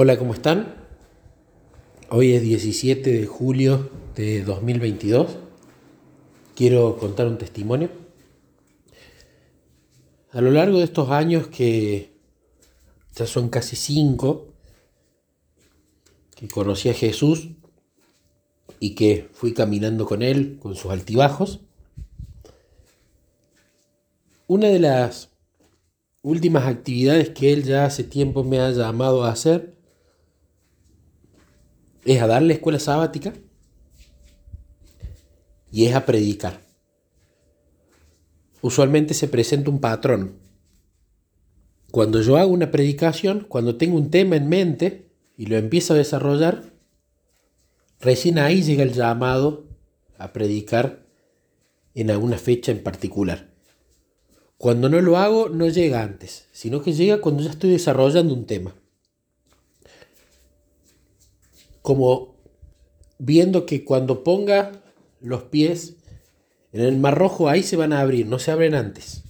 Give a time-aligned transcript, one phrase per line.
[0.00, 0.76] Hola, ¿cómo están?
[2.08, 5.38] Hoy es 17 de julio de 2022.
[6.54, 7.90] Quiero contar un testimonio.
[10.30, 12.12] A lo largo de estos años que
[13.16, 14.54] ya son casi cinco,
[16.36, 17.48] que conocí a Jesús
[18.78, 21.58] y que fui caminando con él, con sus altibajos,
[24.46, 25.30] una de las
[26.22, 29.76] últimas actividades que él ya hace tiempo me ha llamado a hacer
[32.08, 33.34] es a darle escuela sabática
[35.70, 36.60] y es a predicar.
[38.62, 40.38] Usualmente se presenta un patrón.
[41.90, 45.98] Cuando yo hago una predicación, cuando tengo un tema en mente y lo empiezo a
[45.98, 46.72] desarrollar,
[48.00, 49.66] recién ahí llega el llamado
[50.16, 51.06] a predicar
[51.94, 53.50] en alguna fecha en particular.
[54.56, 58.46] Cuando no lo hago, no llega antes, sino que llega cuando ya estoy desarrollando un
[58.46, 58.74] tema
[61.88, 62.34] como
[63.18, 64.72] viendo que cuando ponga
[65.22, 65.96] los pies
[66.70, 69.22] en el mar rojo, ahí se van a abrir, no se abren antes.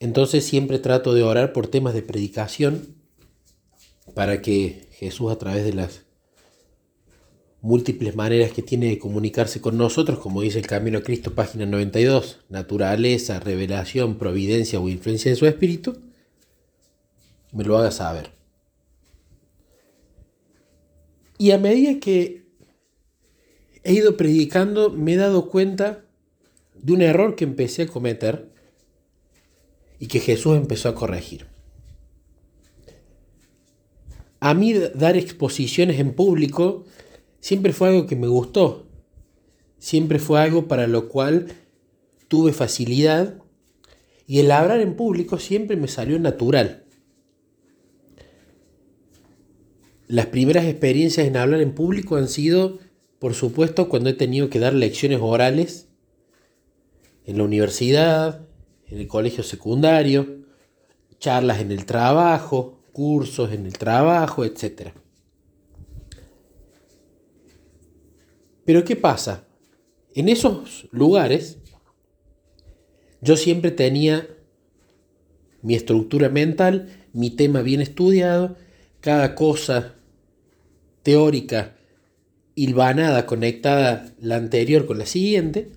[0.00, 2.96] Entonces siempre trato de orar por temas de predicación
[4.14, 6.00] para que Jesús a través de las
[7.60, 11.66] múltiples maneras que tiene de comunicarse con nosotros, como dice el Camino a Cristo, página
[11.66, 15.98] 92, naturaleza, revelación, providencia o influencia de su espíritu,
[17.52, 18.35] me lo haga saber.
[21.38, 22.46] Y a medida que
[23.84, 26.04] he ido predicando, me he dado cuenta
[26.74, 28.50] de un error que empecé a cometer
[29.98, 31.46] y que Jesús empezó a corregir.
[34.40, 36.84] A mí dar exposiciones en público
[37.40, 38.86] siempre fue algo que me gustó,
[39.78, 41.48] siempre fue algo para lo cual
[42.28, 43.38] tuve facilidad
[44.26, 46.85] y el hablar en público siempre me salió natural.
[50.08, 52.78] Las primeras experiencias en hablar en público han sido,
[53.18, 55.88] por supuesto, cuando he tenido que dar lecciones orales
[57.24, 58.46] en la universidad,
[58.86, 60.44] en el colegio secundario,
[61.18, 64.92] charlas en el trabajo, cursos en el trabajo, etc.
[68.64, 69.44] Pero ¿qué pasa?
[70.14, 71.58] En esos lugares
[73.20, 74.28] yo siempre tenía
[75.62, 78.56] mi estructura mental, mi tema bien estudiado,
[79.06, 79.94] cada cosa
[81.04, 81.76] teórica
[82.56, 85.70] hilvanada, conectada la anterior con la siguiente,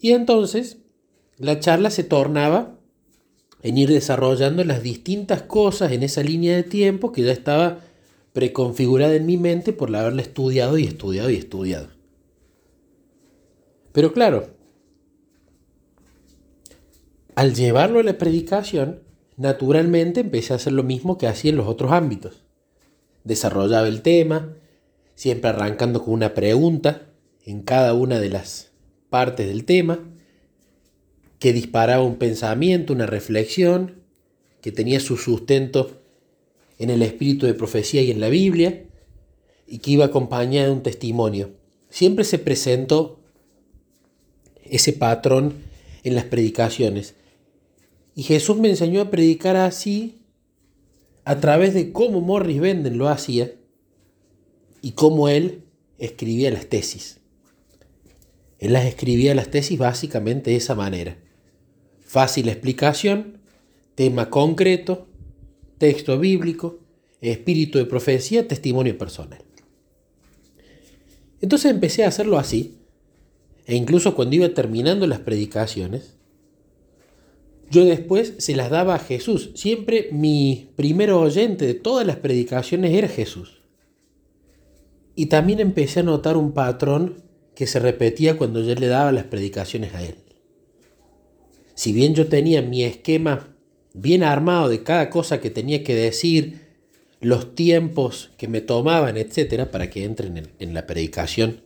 [0.00, 0.78] y entonces
[1.38, 2.76] la charla se tornaba
[3.62, 7.82] en ir desarrollando las distintas cosas en esa línea de tiempo que ya estaba
[8.32, 11.86] preconfigurada en mi mente por haberla estudiado y estudiado y estudiado.
[13.92, 14.48] Pero claro,
[17.36, 19.08] al llevarlo a la predicación,
[19.40, 22.44] naturalmente empecé a hacer lo mismo que hacía en los otros ámbitos
[23.24, 24.56] desarrollaba el tema,
[25.14, 27.06] siempre arrancando con una pregunta
[27.44, 28.70] en cada una de las
[29.08, 30.00] partes del tema,
[31.38, 34.02] que disparaba un pensamiento, una reflexión,
[34.60, 36.02] que tenía su sustento
[36.78, 38.84] en el espíritu de profecía y en la Biblia,
[39.66, 41.50] y que iba acompañada de un testimonio.
[41.88, 43.20] Siempre se presentó
[44.64, 45.54] ese patrón
[46.02, 47.14] en las predicaciones.
[48.14, 50.22] Y Jesús me enseñó a predicar así
[51.24, 53.52] a través de cómo Morris Benden lo hacía
[54.82, 55.64] y cómo él
[55.98, 57.20] escribía las tesis.
[58.58, 61.18] Él las escribía las tesis básicamente de esa manera.
[62.00, 63.40] Fácil explicación,
[63.94, 65.06] tema concreto,
[65.78, 66.80] texto bíblico,
[67.20, 69.42] espíritu de profecía, testimonio personal.
[71.40, 72.78] Entonces empecé a hacerlo así,
[73.66, 76.16] e incluso cuando iba terminando las predicaciones,
[77.70, 79.52] yo después se las daba a Jesús.
[79.54, 83.62] Siempre mi primer oyente de todas las predicaciones era Jesús.
[85.14, 87.22] Y también empecé a notar un patrón
[87.54, 90.16] que se repetía cuando yo le daba las predicaciones a él.
[91.74, 93.56] Si bien yo tenía mi esquema
[93.94, 96.68] bien armado de cada cosa que tenía que decir,
[97.20, 101.62] los tiempos que me tomaban, etcétera, para que entren en, en la predicación,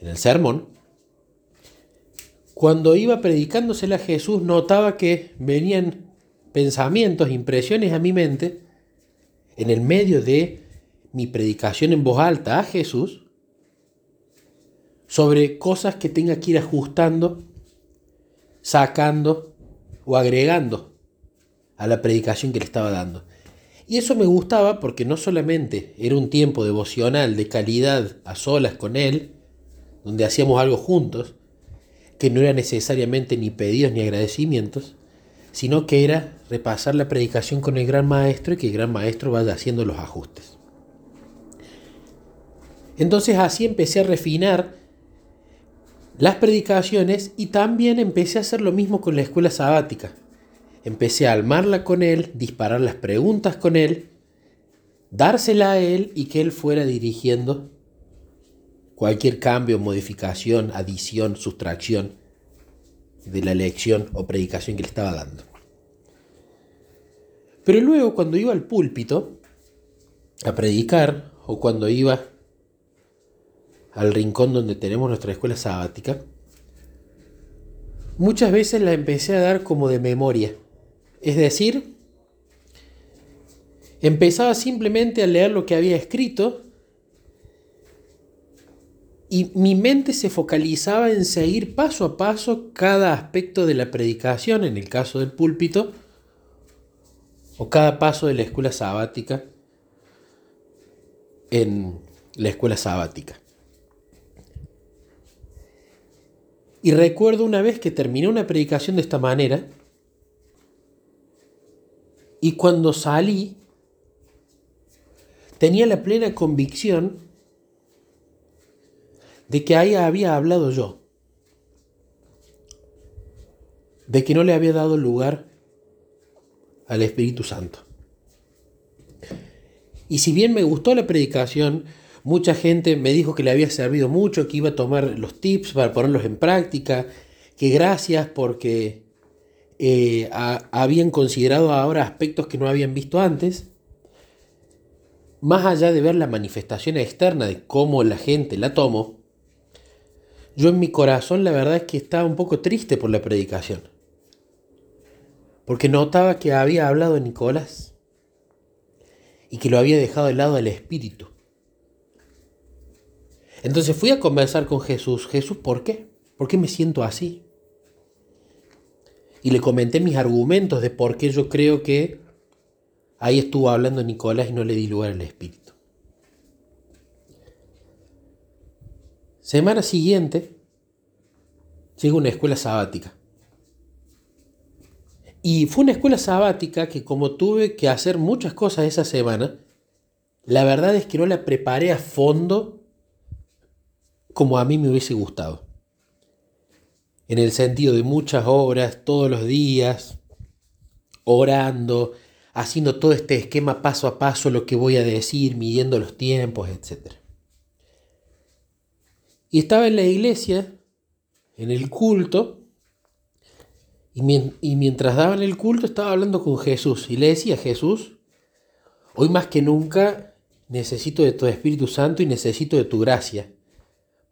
[0.00, 0.68] en el sermón,
[2.62, 6.14] cuando iba predicándosela a Jesús, notaba que venían
[6.52, 8.60] pensamientos, impresiones a mi mente,
[9.56, 10.62] en el medio de
[11.12, 13.24] mi predicación en voz alta a Jesús,
[15.08, 17.42] sobre cosas que tenga que ir ajustando,
[18.60, 19.56] sacando
[20.04, 20.94] o agregando
[21.76, 23.24] a la predicación que le estaba dando.
[23.88, 28.74] Y eso me gustaba porque no solamente era un tiempo devocional de calidad a solas
[28.74, 29.32] con Él,
[30.04, 31.34] donde hacíamos algo juntos,
[32.22, 34.94] que no era necesariamente ni pedidos ni agradecimientos,
[35.50, 39.32] sino que era repasar la predicación con el gran maestro y que el gran maestro
[39.32, 40.56] vaya haciendo los ajustes.
[42.96, 44.76] Entonces así empecé a refinar
[46.16, 50.14] las predicaciones y también empecé a hacer lo mismo con la escuela sabática.
[50.84, 54.10] Empecé a armarla con él, disparar las preguntas con él,
[55.10, 57.68] dársela a él y que él fuera dirigiendo
[58.94, 62.12] cualquier cambio, modificación, adición, sustracción
[63.24, 65.44] de la lección o predicación que le estaba dando.
[67.64, 69.38] Pero luego cuando iba al púlpito
[70.44, 72.20] a predicar o cuando iba
[73.92, 76.22] al rincón donde tenemos nuestra escuela sabática,
[78.18, 80.54] muchas veces la empecé a dar como de memoria.
[81.20, 81.94] Es decir,
[84.00, 86.62] empezaba simplemente a leer lo que había escrito
[89.32, 94.62] y mi mente se focalizaba en seguir paso a paso cada aspecto de la predicación,
[94.62, 95.92] en el caso del púlpito,
[97.56, 99.44] o cada paso de la escuela sabática
[101.50, 101.98] en
[102.34, 103.40] la escuela sabática.
[106.82, 109.66] Y recuerdo una vez que terminé una predicación de esta manera
[112.42, 113.56] y cuando salí
[115.56, 117.31] tenía la plena convicción
[119.52, 121.02] de que ahí había hablado yo,
[124.08, 125.46] de que no le había dado lugar
[126.88, 127.86] al Espíritu Santo.
[130.08, 131.84] Y si bien me gustó la predicación,
[132.24, 135.72] Mucha gente me dijo que le había servido mucho, que iba a tomar los tips
[135.72, 137.06] para ponerlos en práctica,
[137.56, 139.02] que gracias porque
[139.78, 143.70] eh, habían considerado ahora aspectos que no habían visto antes.
[145.40, 149.21] Más allá de ver la manifestación externa de cómo la gente la tomó,
[150.56, 153.88] yo en mi corazón la verdad es que estaba un poco triste por la predicación.
[155.64, 157.94] Porque notaba que había hablado Nicolás
[159.48, 161.28] y que lo había dejado de lado del espíritu.
[163.62, 165.26] Entonces fui a conversar con Jesús.
[165.28, 166.08] Jesús, ¿por qué?
[166.36, 167.44] ¿Por qué me siento así?
[169.42, 172.20] Y le comenté mis argumentos de por qué yo creo que
[173.18, 175.61] ahí estuvo hablando Nicolás y no le di lugar al Espíritu.
[179.52, 180.56] Semana siguiente,
[182.00, 183.12] llegó una escuela sabática.
[185.42, 189.58] Y fue una escuela sabática que como tuve que hacer muchas cosas esa semana,
[190.42, 192.80] la verdad es que no la preparé a fondo
[194.32, 195.66] como a mí me hubiese gustado.
[197.28, 200.18] En el sentido de muchas horas, todos los días,
[201.24, 202.12] orando,
[202.54, 206.70] haciendo todo este esquema paso a paso, lo que voy a decir, midiendo los tiempos,
[206.70, 207.21] etc.
[209.52, 210.74] Y estaba en la iglesia,
[211.56, 212.58] en el culto,
[214.12, 214.22] y,
[214.74, 218.18] mientras daban el culto estaba hablando con Jesús y le decía, Jesús,
[219.14, 220.34] hoy más que nunca
[220.66, 223.48] necesito de tu Espíritu Santo y necesito de tu gracia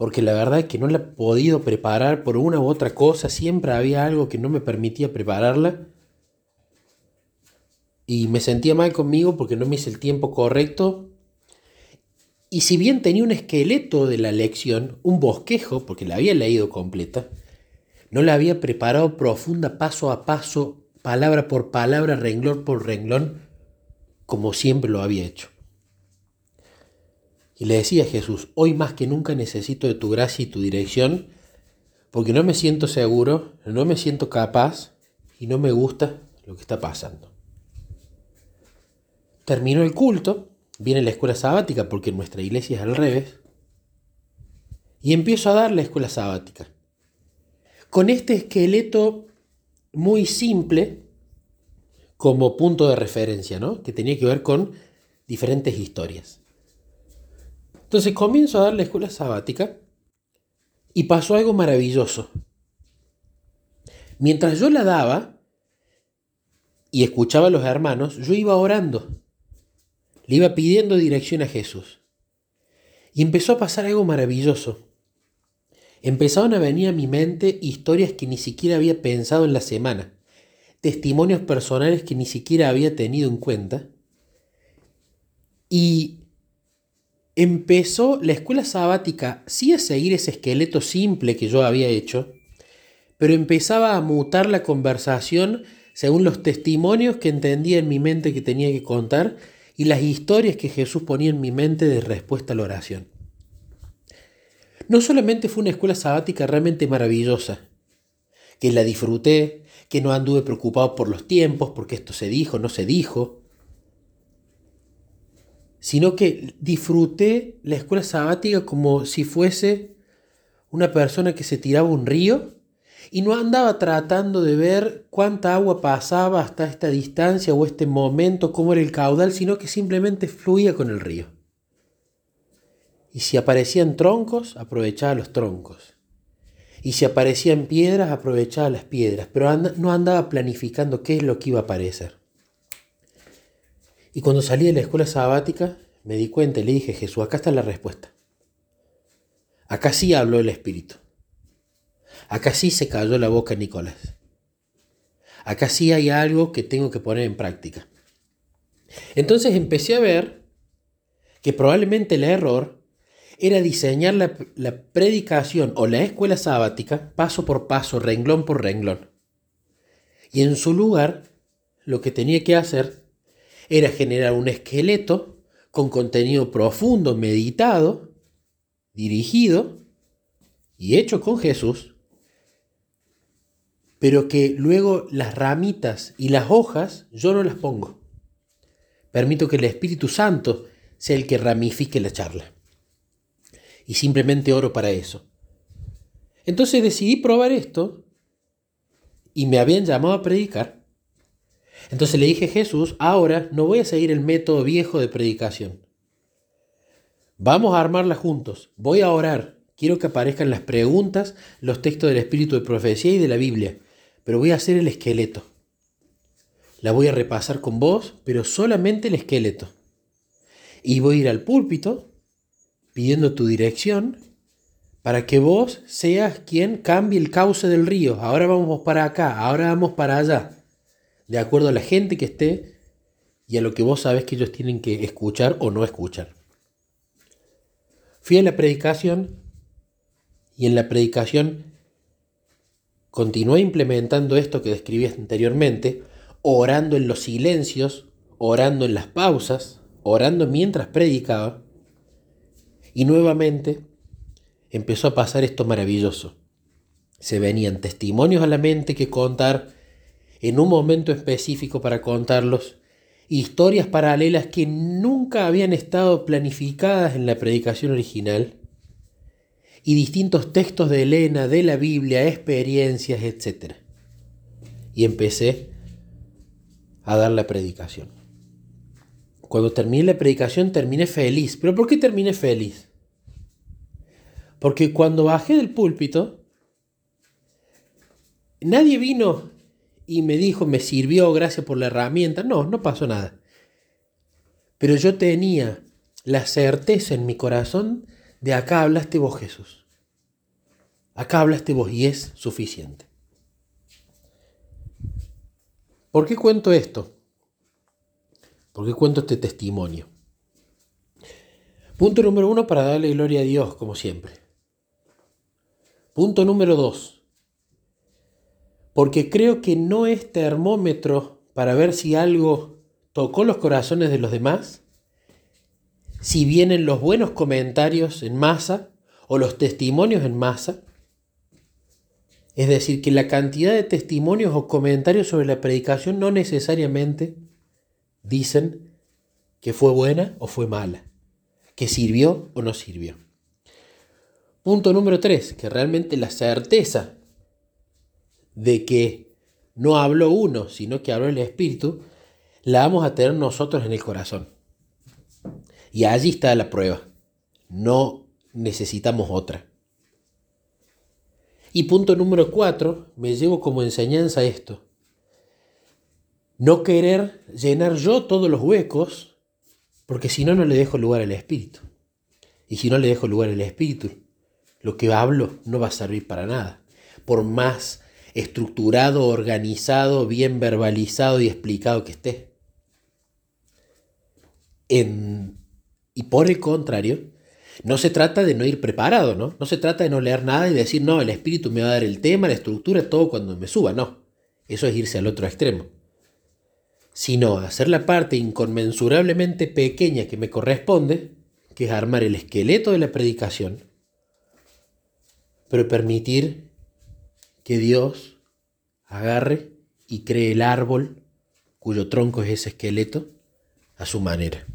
[0.00, 3.28] porque la verdad es que no la he podido preparar por una u otra cosa,
[3.28, 5.88] siempre había algo que no me permitía prepararla.
[8.06, 11.09] Y me sentía mal conmigo porque no me hice el tiempo correcto.
[12.52, 16.68] Y si bien tenía un esqueleto de la lección, un bosquejo, porque la había leído
[16.68, 17.28] completa,
[18.10, 23.42] no la había preparado profunda paso a paso, palabra por palabra, renglón por renglón,
[24.26, 25.48] como siempre lo había hecho.
[27.56, 30.60] Y le decía a Jesús, hoy más que nunca necesito de tu gracia y tu
[30.60, 31.28] dirección,
[32.10, 34.92] porque no me siento seguro, no me siento capaz
[35.38, 37.30] y no me gusta lo que está pasando.
[39.44, 40.49] Terminó el culto,
[40.80, 43.38] viene la escuela sabática, porque nuestra iglesia es al revés,
[45.02, 46.68] y empiezo a dar la escuela sabática.
[47.90, 49.26] Con este esqueleto
[49.92, 51.02] muy simple
[52.16, 53.82] como punto de referencia, ¿no?
[53.82, 54.72] que tenía que ver con
[55.26, 56.40] diferentes historias.
[57.74, 59.76] Entonces comienzo a dar la escuela sabática
[60.94, 62.30] y pasó algo maravilloso.
[64.18, 65.36] Mientras yo la daba
[66.90, 69.20] y escuchaba a los hermanos, yo iba orando.
[70.30, 71.98] Le iba pidiendo dirección a Jesús.
[73.12, 74.86] Y empezó a pasar algo maravilloso.
[76.02, 80.12] Empezaron a venir a mi mente historias que ni siquiera había pensado en la semana,
[80.80, 83.88] testimonios personales que ni siquiera había tenido en cuenta.
[85.68, 86.20] Y
[87.34, 92.32] empezó la escuela sabática sí a seguir ese esqueleto simple que yo había hecho,
[93.18, 98.42] pero empezaba a mutar la conversación según los testimonios que entendía en mi mente que
[98.42, 99.36] tenía que contar
[99.80, 103.08] y las historias que Jesús ponía en mi mente de respuesta a la oración.
[104.88, 107.60] No solamente fue una escuela sabática realmente maravillosa,
[108.60, 112.68] que la disfruté, que no anduve preocupado por los tiempos, porque esto se dijo, no
[112.68, 113.40] se dijo,
[115.78, 119.96] sino que disfruté la escuela sabática como si fuese
[120.68, 122.59] una persona que se tiraba un río
[123.10, 128.52] y no andaba tratando de ver cuánta agua pasaba hasta esta distancia o este momento,
[128.52, 131.26] cómo era el caudal, sino que simplemente fluía con el río.
[133.12, 135.94] Y si aparecían troncos, aprovechaba los troncos.
[136.82, 141.50] Y si aparecían piedras, aprovechaba las piedras, pero no andaba planificando qué es lo que
[141.50, 142.18] iba a aparecer.
[144.12, 147.36] Y cuando salí de la escuela sabática, me di cuenta y le dije, Jesús, acá
[147.36, 148.12] está la respuesta.
[149.68, 150.96] Acá sí habló el Espíritu.
[152.30, 154.14] Acá sí se cayó la boca Nicolás.
[155.44, 157.88] Acá sí hay algo que tengo que poner en práctica.
[159.16, 160.44] Entonces empecé a ver
[161.42, 162.84] que probablemente el error
[163.38, 169.10] era diseñar la, la, predicación o la escuela sabática paso por paso, renglón por renglón.
[170.30, 171.24] Y en su lugar,
[171.84, 173.02] lo que tenía que hacer
[173.68, 178.12] era generar un esqueleto con contenido profundo, meditado,
[178.92, 179.80] dirigido
[180.76, 181.89] y hecho con Jesús,
[184.00, 188.00] pero que luego las ramitas y las hojas yo no las pongo.
[189.12, 190.66] Permito que el Espíritu Santo
[190.98, 192.52] sea el que ramifique la charla
[193.86, 195.26] y simplemente oro para eso.
[196.46, 198.04] Entonces decidí probar esto
[199.34, 200.82] y me habían llamado a predicar.
[201.90, 205.86] Entonces le dije a Jesús, ahora no voy a seguir el método viejo de predicación.
[207.36, 208.70] Vamos a armarla juntos.
[208.76, 209.58] Voy a orar.
[209.76, 213.78] Quiero que aparezcan las preguntas, los textos del Espíritu de Profecía y de la Biblia.
[214.30, 215.42] Pero voy a hacer el esqueleto.
[216.82, 219.68] La voy a repasar con vos, pero solamente el esqueleto.
[220.84, 222.12] Y voy a ir al púlpito
[222.92, 224.18] pidiendo tu dirección
[225.02, 228.20] para que vos seas quien cambie el cauce del río.
[228.20, 230.62] Ahora vamos para acá, ahora vamos para allá.
[231.26, 232.76] De acuerdo a la gente que esté
[233.48, 236.34] y a lo que vos sabes que ellos tienen que escuchar o no escuchar.
[238.20, 239.40] Fui a la predicación
[240.56, 241.69] y en la predicación
[243.10, 246.02] continué implementando esto que describí anteriormente,
[246.42, 248.06] orando en los silencios,
[248.38, 251.62] orando en las pausas, orando mientras predicaba
[252.94, 253.80] y nuevamente
[254.70, 256.36] empezó a pasar esto maravilloso.
[257.18, 259.68] Se venían testimonios a la mente que contar
[260.40, 262.76] en un momento específico para contarlos,
[263.28, 268.54] historias paralelas que nunca habían estado planificadas en la predicación original,
[269.82, 273.74] y distintos textos de Elena, de la Biblia, experiencias, etc.
[274.94, 275.70] Y empecé
[277.04, 278.08] a dar la predicación.
[279.40, 281.56] Cuando terminé la predicación terminé feliz.
[281.56, 282.88] ¿Pero por qué terminé feliz?
[284.60, 286.44] Porque cuando bajé del púlpito,
[288.60, 289.50] nadie vino
[290.06, 292.42] y me dijo, me sirvió, gracias por la herramienta.
[292.42, 293.40] No, no pasó nada.
[294.78, 295.82] Pero yo tenía
[296.24, 298.06] la certeza en mi corazón
[298.40, 299.84] de acá hablaste vos, Jesús.
[301.14, 303.06] Acá hablaste vos y es suficiente.
[306.10, 307.14] ¿Por qué cuento esto?
[308.72, 310.08] ¿Por qué cuento este testimonio?
[311.96, 314.32] Punto número uno para darle gloria a Dios, como siempre.
[316.14, 317.22] Punto número dos.
[318.94, 322.78] Porque creo que no es termómetro para ver si algo
[323.12, 324.79] tocó los corazones de los demás,
[326.20, 328.90] si vienen los buenos comentarios en masa
[329.26, 330.82] o los testimonios en masa.
[332.56, 337.36] Es decir, que la cantidad de testimonios o comentarios sobre la predicación no necesariamente
[338.22, 338.90] dicen
[339.60, 341.04] que fue buena o fue mala,
[341.74, 343.16] que sirvió o no sirvió.
[344.62, 347.14] Punto número tres, que realmente la certeza
[348.54, 349.32] de que
[349.74, 352.02] no habló uno, sino que habló el Espíritu,
[352.62, 354.59] la vamos a tener nosotros en el corazón.
[355.92, 357.02] Y allí está la prueba.
[357.68, 359.66] No necesitamos otra.
[361.72, 364.84] Y punto número cuatro, me llevo como enseñanza esto.
[366.58, 369.36] No querer llenar yo todos los huecos,
[370.06, 371.80] porque si no, no le dejo lugar al Espíritu.
[372.68, 374.10] Y si no le dejo lugar al Espíritu,
[374.80, 376.82] lo que hablo no va a servir para nada.
[377.24, 378.02] Por más
[378.34, 382.56] estructurado, organizado, bien verbalizado y explicado que esté.
[386.20, 387.18] Y por el contrario,
[387.82, 389.54] no se trata de no ir preparado, ¿no?
[389.58, 391.92] No se trata de no leer nada y decir, no, el espíritu me va a
[391.92, 394.18] dar el tema, la estructura, todo cuando me suba, no.
[394.68, 395.86] Eso es irse al otro extremo
[397.12, 401.32] sino hacer la parte inconmensurablemente pequeña que me corresponde,
[401.74, 403.84] que es armar el esqueleto de la predicación,
[405.68, 406.70] pero permitir
[407.64, 408.36] que Dios
[409.06, 409.68] agarre
[410.06, 411.22] y cree el árbol,
[411.78, 413.26] cuyo tronco es ese esqueleto,
[413.96, 414.66] a su manera.